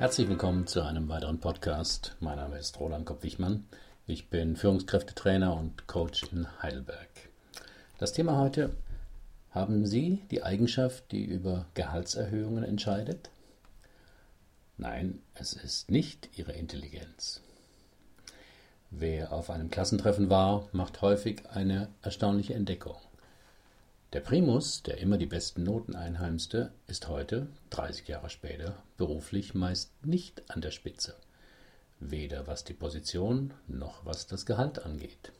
Herzlich 0.00 0.30
willkommen 0.30 0.66
zu 0.66 0.80
einem 0.80 1.10
weiteren 1.10 1.40
Podcast. 1.40 2.16
Mein 2.20 2.38
Name 2.38 2.56
ist 2.56 2.80
Roland 2.80 3.04
Kopp-Wichmann. 3.04 3.66
Ich 4.06 4.30
bin 4.30 4.56
Führungskräftetrainer 4.56 5.54
und 5.54 5.86
Coach 5.88 6.22
in 6.32 6.46
Heidelberg. 6.62 7.10
Das 7.98 8.14
Thema 8.14 8.38
heute: 8.38 8.70
Haben 9.50 9.84
Sie 9.84 10.22
die 10.30 10.42
Eigenschaft, 10.42 11.12
die 11.12 11.22
über 11.22 11.66
Gehaltserhöhungen 11.74 12.64
entscheidet? 12.64 13.28
Nein, 14.78 15.18
es 15.34 15.52
ist 15.52 15.90
nicht 15.90 16.30
Ihre 16.34 16.52
Intelligenz. 16.52 17.42
Wer 18.88 19.34
auf 19.34 19.50
einem 19.50 19.70
Klassentreffen 19.70 20.30
war, 20.30 20.66
macht 20.72 21.02
häufig 21.02 21.42
eine 21.50 21.88
erstaunliche 22.00 22.54
Entdeckung. 22.54 22.96
Der 24.12 24.18
Primus, 24.18 24.82
der 24.82 24.98
immer 24.98 25.18
die 25.18 25.26
besten 25.26 25.62
Noten 25.62 25.94
einheimste, 25.94 26.72
ist 26.88 27.06
heute, 27.06 27.46
30 27.70 28.08
Jahre 28.08 28.28
später, 28.28 28.74
beruflich 28.96 29.54
meist 29.54 29.92
nicht 30.04 30.42
an 30.50 30.60
der 30.60 30.72
Spitze, 30.72 31.14
weder 32.00 32.48
was 32.48 32.64
die 32.64 32.74
Position 32.74 33.54
noch 33.68 34.04
was 34.04 34.26
das 34.26 34.46
Gehalt 34.46 34.84
angeht. 34.84 35.30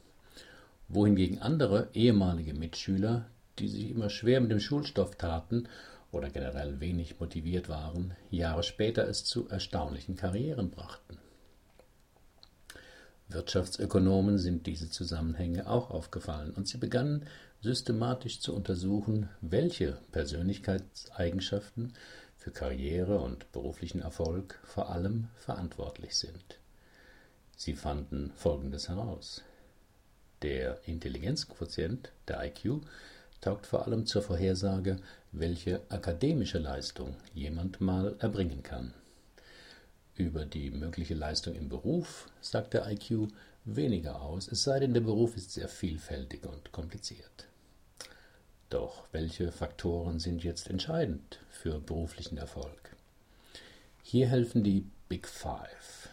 Wohingegen 0.87 1.39
andere 1.39 1.89
ehemalige 1.93 2.53
Mitschüler, 2.53 3.25
die 3.59 3.67
sich 3.67 3.89
immer 3.89 4.09
schwer 4.09 4.39
mit 4.39 4.51
dem 4.51 4.61
Schulstoff 4.61 5.17
taten 5.17 5.67
oder 6.13 6.29
generell 6.29 6.79
wenig 6.79 7.19
motiviert 7.19 7.67
waren, 7.67 8.15
Jahre 8.29 8.63
später 8.63 9.05
es 9.05 9.25
zu 9.25 9.49
erstaunlichen 9.49 10.15
Karrieren 10.15 10.69
brachten. 10.71 11.17
Wirtschaftsökonomen 13.33 14.37
sind 14.37 14.67
diese 14.67 14.89
Zusammenhänge 14.89 15.69
auch 15.69 15.89
aufgefallen 15.91 16.51
und 16.51 16.67
sie 16.67 16.77
begannen 16.77 17.25
systematisch 17.61 18.39
zu 18.39 18.55
untersuchen, 18.55 19.29
welche 19.41 19.97
Persönlichkeitseigenschaften 20.11 21.93
für 22.35 22.51
Karriere 22.51 23.19
und 23.19 23.51
beruflichen 23.51 24.01
Erfolg 24.01 24.59
vor 24.63 24.89
allem 24.89 25.27
verantwortlich 25.35 26.15
sind. 26.15 26.59
Sie 27.55 27.75
fanden 27.75 28.31
Folgendes 28.35 28.89
heraus. 28.89 29.43
Der 30.41 30.79
Intelligenzquotient, 30.87 32.11
der 32.27 32.43
IQ, 32.43 32.81
taugt 33.41 33.67
vor 33.67 33.85
allem 33.85 34.07
zur 34.07 34.23
Vorhersage, 34.23 34.97
welche 35.31 35.81
akademische 35.89 36.57
Leistung 36.57 37.15
jemand 37.33 37.79
mal 37.79 38.15
erbringen 38.19 38.63
kann. 38.63 38.93
Über 40.21 40.45
die 40.45 40.69
mögliche 40.69 41.15
Leistung 41.15 41.55
im 41.55 41.67
Beruf 41.67 42.29
sagt 42.41 42.75
der 42.75 42.87
IQ 42.87 43.29
weniger 43.65 44.21
aus, 44.21 44.47
es 44.47 44.61
sei 44.61 44.79
denn, 44.79 44.93
der 44.93 45.01
Beruf 45.01 45.35
ist 45.35 45.51
sehr 45.51 45.67
vielfältig 45.67 46.45
und 46.45 46.71
kompliziert. 46.71 47.47
Doch 48.69 49.07
welche 49.11 49.51
Faktoren 49.51 50.19
sind 50.19 50.43
jetzt 50.43 50.69
entscheidend 50.69 51.39
für 51.49 51.79
beruflichen 51.79 52.37
Erfolg? 52.37 52.95
Hier 54.03 54.27
helfen 54.27 54.63
die 54.63 54.85
Big 55.09 55.27
Five. 55.27 56.09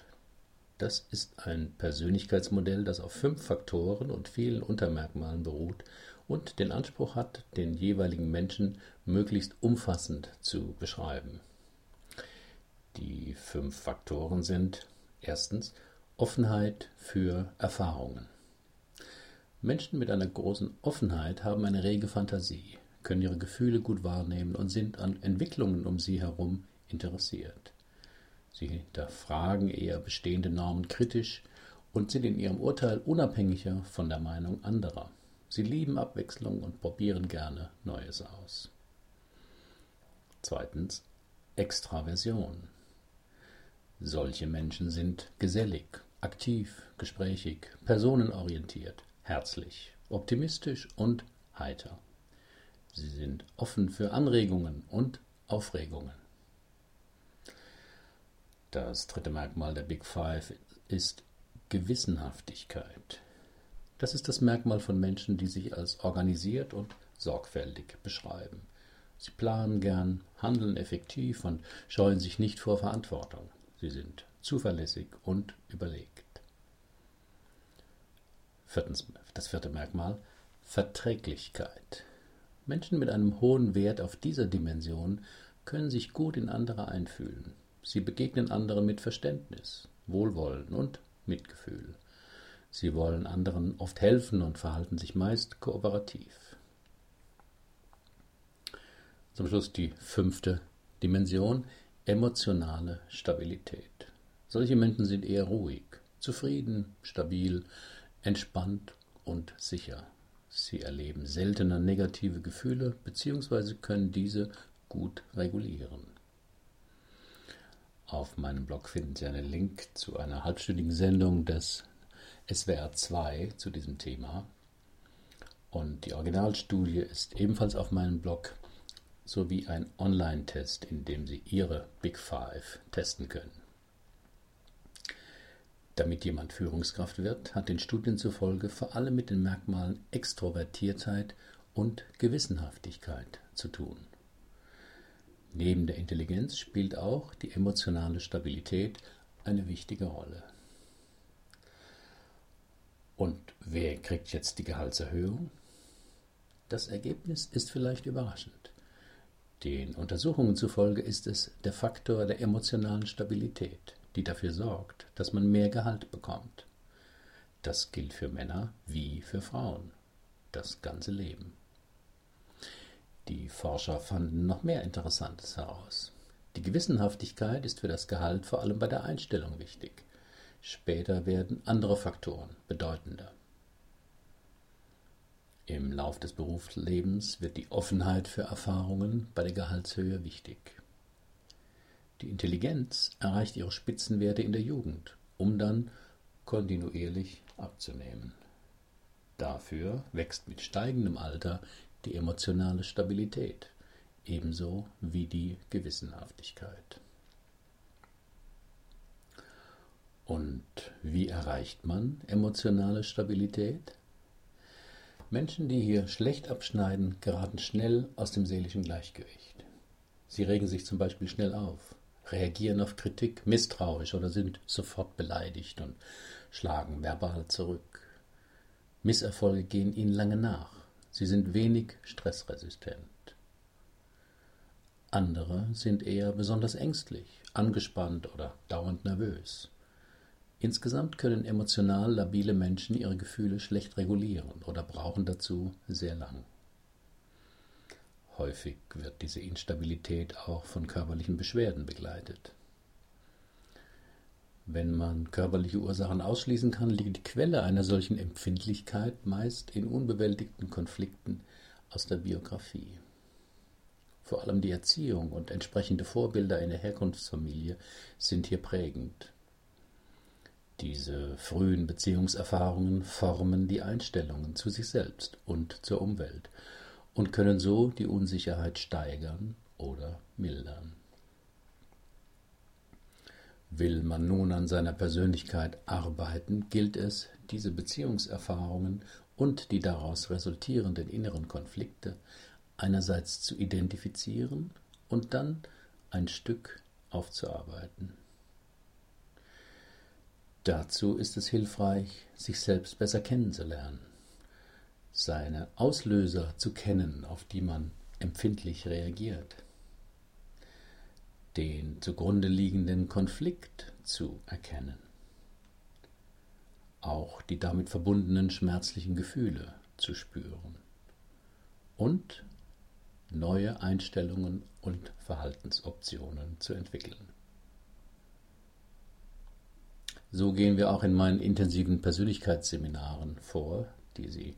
Das 0.79 1.05
ist 1.11 1.47
ein 1.47 1.75
Persönlichkeitsmodell, 1.77 2.85
das 2.85 3.01
auf 3.01 3.13
fünf 3.13 3.45
Faktoren 3.45 4.11
und 4.11 4.27
vielen 4.27 4.63
Untermerkmalen 4.63 5.43
beruht 5.43 5.85
und 6.29 6.59
den 6.59 6.73
Anspruch 6.73 7.15
hat, 7.15 7.45
den 7.59 7.75
jeweiligen 7.75 8.31
Menschen 8.31 8.79
möglichst 9.05 9.55
umfassend 9.61 10.31
zu 10.41 10.75
beschreiben. 10.79 11.41
Die 12.97 13.35
fünf 13.35 13.77
Faktoren 13.77 14.43
sind 14.43 14.87
erstens 15.21 15.75
Offenheit 16.17 16.91
für 16.97 17.53
Erfahrungen. 17.59 18.27
Menschen 19.61 19.99
mit 19.99 20.11
einer 20.11 20.27
großen 20.27 20.77
Offenheit 20.83 21.45
haben 21.45 21.65
eine 21.65 21.85
rege 21.85 22.09
Fantasie, 22.09 22.79
können 23.03 23.23
ihre 23.23 23.39
Gefühle 23.39 23.81
gut 23.81 24.03
wahrnehmen 24.03 24.55
und 24.55 24.69
sind 24.69 24.99
an 24.99 25.23
Entwicklungen 25.23 25.87
um 25.87 25.99
sie 25.99 26.21
herum 26.21 26.65
interessiert. 26.89 27.73
Sie 28.53 28.67
hinterfragen 28.67 29.69
eher 29.69 30.01
bestehende 30.01 30.51
Normen 30.51 30.89
kritisch 30.89 31.43
und 31.93 32.11
sind 32.11 32.25
in 32.25 32.39
ihrem 32.39 32.61
Urteil 32.61 32.99
unabhängiger 32.99 33.83
von 33.85 34.09
der 34.09 34.19
Meinung 34.19 34.63
anderer. 34.65 35.11
Sie 35.49 35.63
lieben 35.63 35.99
Abwechslung 35.99 36.63
und 36.63 36.81
probieren 36.81 37.29
gerne 37.29 37.71
Neues 37.85 38.23
aus. 38.23 38.71
Zweitens 40.43 41.03
Extraversion. 41.57 42.69
Solche 44.01 44.47
Menschen 44.47 44.91
sind 44.91 45.33
gesellig, 45.41 46.01
aktiv, 46.21 46.83
gesprächig, 46.99 47.69
personenorientiert, 47.85 49.03
herzlich, 49.23 49.93
optimistisch 50.09 50.89
und 50.95 51.25
heiter. 51.59 51.99
Sie 52.95 53.09
sind 53.09 53.45
offen 53.57 53.91
für 53.91 54.13
Anregungen 54.13 54.85
und 54.89 55.21
Aufregungen. 55.49 56.15
Das 58.71 59.09
dritte 59.09 59.31
Merkmal 59.31 59.75
der 59.75 59.83
Big 59.83 60.05
Five 60.05 60.53
ist 60.87 61.25
Gewissenhaftigkeit. 61.69 63.21
Das 63.99 64.15
ist 64.15 64.29
das 64.29 64.41
Merkmal 64.41 64.79
von 64.79 65.01
Menschen, 65.01 65.39
die 65.39 65.49
sich 65.49 65.77
als 65.77 65.99
organisiert 66.01 66.73
und 66.73 66.95
sorgfältig 67.19 67.97
beschreiben. 68.05 68.61
Sie 69.19 69.33
planen 69.33 69.81
gern, 69.81 70.23
handeln 70.41 70.77
effektiv 70.77 71.45
und 71.45 71.65
scheuen 71.89 72.21
sich 72.21 72.39
nicht 72.39 72.61
vor 72.61 72.79
Verantwortung. 72.79 73.51
Sie 73.81 73.91
sind 73.91 74.27
zuverlässig 74.41 75.09
und 75.25 75.55
überlegt. 75.69 76.25
Viertens, 78.67 79.07
das 79.35 79.49
vierte 79.49 79.71
Merkmal, 79.71 80.19
Verträglichkeit. 80.63 82.05
Menschen 82.67 82.99
mit 82.99 83.09
einem 83.09 83.41
hohen 83.41 83.75
Wert 83.75 84.01
auf 84.01 84.17
dieser 84.17 84.47
Dimension 84.47 85.25
können 85.65 85.91
sich 85.91 86.13
gut 86.13 86.37
in 86.37 86.49
andere 86.49 86.89
einfühlen. 86.89 87.55
Sie 87.83 88.01
begegnen 88.01 88.51
anderen 88.51 88.85
mit 88.85 89.01
Verständnis, 89.01 89.89
Wohlwollen 90.07 90.69
und 90.69 91.01
Mitgefühl. 91.25 91.95
Sie 92.71 92.95
wollen 92.95 93.27
anderen 93.27 93.77
oft 93.79 94.01
helfen 94.01 94.43
und 94.43 94.59
verhalten 94.59 94.99
sich 94.99 95.15
meist 95.15 95.61
kooperativ. 95.61 96.57
Zum 99.33 99.49
Schluss 99.49 99.73
die 99.73 99.95
fünfte 100.01 100.61
Dimension, 101.03 101.65
emotionale 102.09 103.01
Stabilität. 103.09 104.07
Solche 104.49 104.77
Menschen 104.77 105.05
sind 105.05 105.27
eher 105.27 105.45
ruhig, 105.45 105.83
zufrieden, 106.21 106.97
stabil, 107.03 107.65
entspannt 108.23 108.95
und 109.25 109.53
sicher. 109.59 110.07
Sie 110.49 110.81
erleben 110.81 111.27
seltener 111.27 111.79
negative 111.79 112.41
Gefühle 112.41 112.97
bzw. 113.05 113.75
können 113.75 114.11
diese 114.11 114.51
gut 114.89 115.23
regulieren. 115.37 116.07
Auf 118.07 118.39
meinem 118.39 118.65
Blog 118.65 118.89
finden 118.89 119.15
Sie 119.15 119.27
einen 119.27 119.45
Link 119.45 119.89
zu 119.93 120.17
einer 120.17 120.45
halbstündigen 120.45 120.93
Sendung 120.93 121.45
des 121.45 121.85
SWR 122.51 122.91
2 122.93 123.51
zu 123.59 123.69
diesem 123.69 123.99
Thema. 123.99 124.47
Und 125.71 126.07
die 126.07 126.15
Originalstudie 126.15 127.01
ist 127.01 127.39
ebenfalls 127.39 127.77
auf 127.77 127.93
meinem 127.93 128.23
Blog 128.23 128.55
sowie 129.29 129.67
ein 129.67 129.85
Online-Test, 129.99 130.87
in 130.87 131.05
dem 131.05 131.27
Sie 131.27 131.43
Ihre 131.45 131.87
Big 132.01 132.19
Five 132.19 132.79
testen 132.93 133.29
können. 133.29 133.51
Damit 135.97 136.25
jemand 136.25 136.55
Führungskraft 136.55 137.19
wird, 137.19 137.55
hat 137.55 137.69
den 137.69 137.79
Studien 137.79 138.17
zufolge 138.17 138.71
vor 138.71 138.97
allem 138.97 139.15
mit 139.15 139.29
den 139.29 139.43
Merkmalen 139.43 140.03
Extrovertiertheit 140.13 141.35
und 141.75 142.05
Gewissenhaftigkeit 142.17 143.41
zu 143.55 143.69
tun. 143.69 143.99
Neben 145.53 145.87
der 145.87 145.97
Intelligenz 145.97 146.57
spielt 146.57 146.97
auch 146.97 147.35
die 147.35 147.53
emotionale 147.53 148.21
Stabilität 148.21 148.97
eine 149.45 149.69
wichtige 149.69 150.07
Rolle. 150.07 150.43
Und 153.17 153.41
wer 153.61 153.97
kriegt 153.99 154.33
jetzt 154.33 154.59
die 154.59 154.65
Gehaltserhöhung? 154.65 155.51
Das 156.71 156.89
Ergebnis 156.89 157.47
ist 157.47 157.71
vielleicht 157.71 158.07
überraschend. 158.07 158.71
Den 159.65 159.97
Untersuchungen 159.97 160.55
zufolge 160.55 161.03
ist 161.03 161.27
es 161.27 161.51
der 161.65 161.73
Faktor 161.73 162.27
der 162.27 162.41
emotionalen 162.41 163.07
Stabilität, 163.07 163.95
die 164.15 164.23
dafür 164.23 164.53
sorgt, 164.53 165.07
dass 165.17 165.33
man 165.33 165.51
mehr 165.51 165.69
Gehalt 165.69 166.13
bekommt. 166.13 166.67
Das 167.63 167.91
gilt 167.91 168.13
für 168.13 168.29
Männer 168.29 168.73
wie 168.87 169.21
für 169.21 169.41
Frauen. 169.41 169.91
Das 170.53 170.81
ganze 170.81 171.11
Leben. 171.11 171.55
Die 173.27 173.49
Forscher 173.49 173.99
fanden 173.99 174.47
noch 174.47 174.63
mehr 174.63 174.85
Interessantes 174.85 175.57
heraus. 175.57 176.13
Die 176.55 176.63
Gewissenhaftigkeit 176.63 177.67
ist 177.67 177.81
für 177.81 177.89
das 177.89 178.09
Gehalt 178.09 178.47
vor 178.47 178.61
allem 178.61 178.79
bei 178.79 178.87
der 178.87 179.05
Einstellung 179.05 179.59
wichtig. 179.59 180.05
Später 180.61 181.27
werden 181.27 181.63
andere 181.67 181.97
Faktoren 181.97 182.51
bedeutender. 182.69 183.33
Im 185.69 185.93
Lauf 185.93 186.19
des 186.19 186.33
Berufslebens 186.33 187.43
wird 187.43 187.59
die 187.59 187.71
Offenheit 187.71 188.27
für 188.27 188.41
Erfahrungen 188.41 189.29
bei 189.35 189.43
der 189.43 189.53
Gehaltshöhe 189.53 190.25
wichtig. 190.25 190.57
Die 192.23 192.31
Intelligenz 192.31 193.11
erreicht 193.21 193.55
ihre 193.55 193.71
Spitzenwerte 193.71 194.41
in 194.41 194.53
der 194.53 194.63
Jugend, 194.63 195.19
um 195.37 195.59
dann 195.59 195.91
kontinuierlich 196.47 197.43
abzunehmen. 197.59 198.33
Dafür 199.37 200.05
wächst 200.13 200.49
mit 200.49 200.63
steigendem 200.63 201.19
Alter 201.19 201.61
die 202.07 202.15
emotionale 202.15 202.83
Stabilität, 202.83 203.69
ebenso 204.25 204.87
wie 205.03 205.27
die 205.27 205.59
Gewissenhaftigkeit. 205.69 206.99
Und 210.25 210.65
wie 211.03 211.29
erreicht 211.29 211.85
man 211.85 212.23
emotionale 212.27 213.05
Stabilität? 213.05 213.93
Menschen, 215.31 215.69
die 215.69 215.81
hier 215.81 216.09
schlecht 216.09 216.49
abschneiden, 216.49 217.17
geraten 217.21 217.59
schnell 217.59 218.09
aus 218.17 218.33
dem 218.33 218.47
seelischen 218.47 218.83
Gleichgewicht. 218.83 219.57
Sie 220.27 220.43
regen 220.43 220.67
sich 220.67 220.87
zum 220.87 220.97
Beispiel 220.97 221.29
schnell 221.29 221.55
auf, 221.55 221.95
reagieren 222.31 222.81
auf 222.81 222.97
Kritik 222.97 223.47
misstrauisch 223.47 224.15
oder 224.15 224.31
sind 224.31 224.59
sofort 224.65 225.19
beleidigt 225.19 225.83
und 225.83 225.97
schlagen 226.51 227.03
verbal 227.03 227.47
zurück. 227.49 228.01
Misserfolge 229.03 229.65
gehen 229.65 229.95
ihnen 229.95 230.15
lange 230.15 230.37
nach. 230.37 230.73
Sie 231.11 231.27
sind 231.27 231.53
wenig 231.53 231.93
stressresistent. 232.05 233.05
Andere 235.11 235.69
sind 235.73 236.03
eher 236.03 236.33
besonders 236.33 236.75
ängstlich, 236.75 237.43
angespannt 237.53 238.33
oder 238.33 238.55
dauernd 238.69 239.05
nervös. 239.05 239.69
Insgesamt 240.61 241.19
können 241.19 241.45
emotional 241.45 242.13
labile 242.13 242.53
Menschen 242.53 242.97
ihre 242.97 243.17
Gefühle 243.17 243.61
schlecht 243.61 243.97
regulieren 243.97 244.63
oder 244.67 244.83
brauchen 244.83 245.25
dazu 245.25 245.73
sehr 245.87 246.17
lang. 246.17 246.45
Häufig 248.39 248.77
wird 248.95 249.23
diese 249.23 249.41
Instabilität 249.41 250.37
auch 250.37 250.65
von 250.65 250.87
körperlichen 250.87 251.37
Beschwerden 251.37 251.87
begleitet. 251.87 252.53
Wenn 254.67 254.97
man 254.97 255.31
körperliche 255.31 255.79
Ursachen 255.79 256.21
ausschließen 256.21 256.71
kann, 256.71 256.91
liegt 256.91 257.17
die 257.17 257.23
Quelle 257.23 257.63
einer 257.63 257.85
solchen 257.85 258.19
Empfindlichkeit 258.19 259.27
meist 259.27 259.71
in 259.75 259.85
unbewältigten 259.85 260.71
Konflikten 260.71 261.41
aus 261.89 262.07
der 262.07 262.19
Biografie. 262.19 262.99
Vor 264.25 264.43
allem 264.43 264.61
die 264.61 264.71
Erziehung 264.71 265.33
und 265.33 265.51
entsprechende 265.51 266.05
Vorbilder 266.05 266.61
in 266.61 266.69
der 266.69 266.79
Herkunftsfamilie 266.79 267.77
sind 268.19 268.47
hier 268.47 268.61
prägend. 268.61 269.33
Diese 270.81 271.37
frühen 271.39 271.87
Beziehungserfahrungen 271.89 273.03
formen 273.03 273.67
die 273.67 273.83
Einstellungen 273.83 274.55
zu 274.55 274.71
sich 274.71 274.89
selbst 274.89 275.37
und 275.45 275.85
zur 275.85 276.01
Umwelt 276.01 276.51
und 277.15 277.33
können 277.33 277.59
so 277.59 277.89
die 277.89 278.07
Unsicherheit 278.07 278.79
steigern 278.79 279.57
oder 279.77 280.21
mildern. 280.37 280.93
Will 283.71 284.03
man 284.03 284.29
nun 284.29 284.53
an 284.53 284.69
seiner 284.69 284.93
Persönlichkeit 284.93 285.79
arbeiten, 285.87 286.71
gilt 286.71 286.97
es, 286.97 287.29
diese 287.51 287.73
Beziehungserfahrungen 287.73 289.03
und 289.37 289.73
die 289.73 289.81
daraus 289.81 290.31
resultierenden 290.31 291.11
inneren 291.11 291.49
Konflikte 291.49 292.17
einerseits 292.77 293.41
zu 293.41 293.57
identifizieren 293.57 294.71
und 295.09 295.35
dann 295.35 295.63
ein 296.11 296.29
Stück 296.29 296.83
aufzuarbeiten. 297.11 298.15
Dazu 300.69 301.17
ist 301.17 301.39
es 301.39 301.49
hilfreich, 301.49 302.27
sich 302.37 302.61
selbst 302.61 302.99
besser 302.99 303.23
kennenzulernen, 303.23 304.01
seine 305.13 305.69
Auslöser 305.77 306.59
zu 306.59 306.75
kennen, 306.75 307.25
auf 307.25 307.45
die 307.45 307.63
man 307.63 307.91
empfindlich 308.19 308.87
reagiert 308.87 309.65
den 311.57 312.03
zugrunde 312.03 312.49
liegenden 312.49 313.09
Konflikt 313.09 313.95
zu 314.03 314.43
erkennen, 314.45 314.99
auch 317.01 317.41
die 317.41 317.59
damit 317.59 317.89
verbundenen 317.89 318.51
schmerzlichen 318.51 319.17
Gefühle 319.17 319.73
zu 319.97 320.13
spüren 320.13 320.77
und 321.97 322.45
neue 323.31 323.81
Einstellungen 323.81 324.65
und 324.83 325.13
Verhaltensoptionen 325.17 326.61
zu 326.61 326.75
entwickeln. 326.75 327.38
So 330.31 330.53
gehen 330.53 330.77
wir 330.77 330.91
auch 330.91 331.05
in 331.05 331.15
meinen 331.15 331.41
intensiven 331.41 332.03
Persönlichkeitsseminaren 332.03 333.39
vor, 333.41 333.87
die 334.19 334.29
Sie 334.29 334.57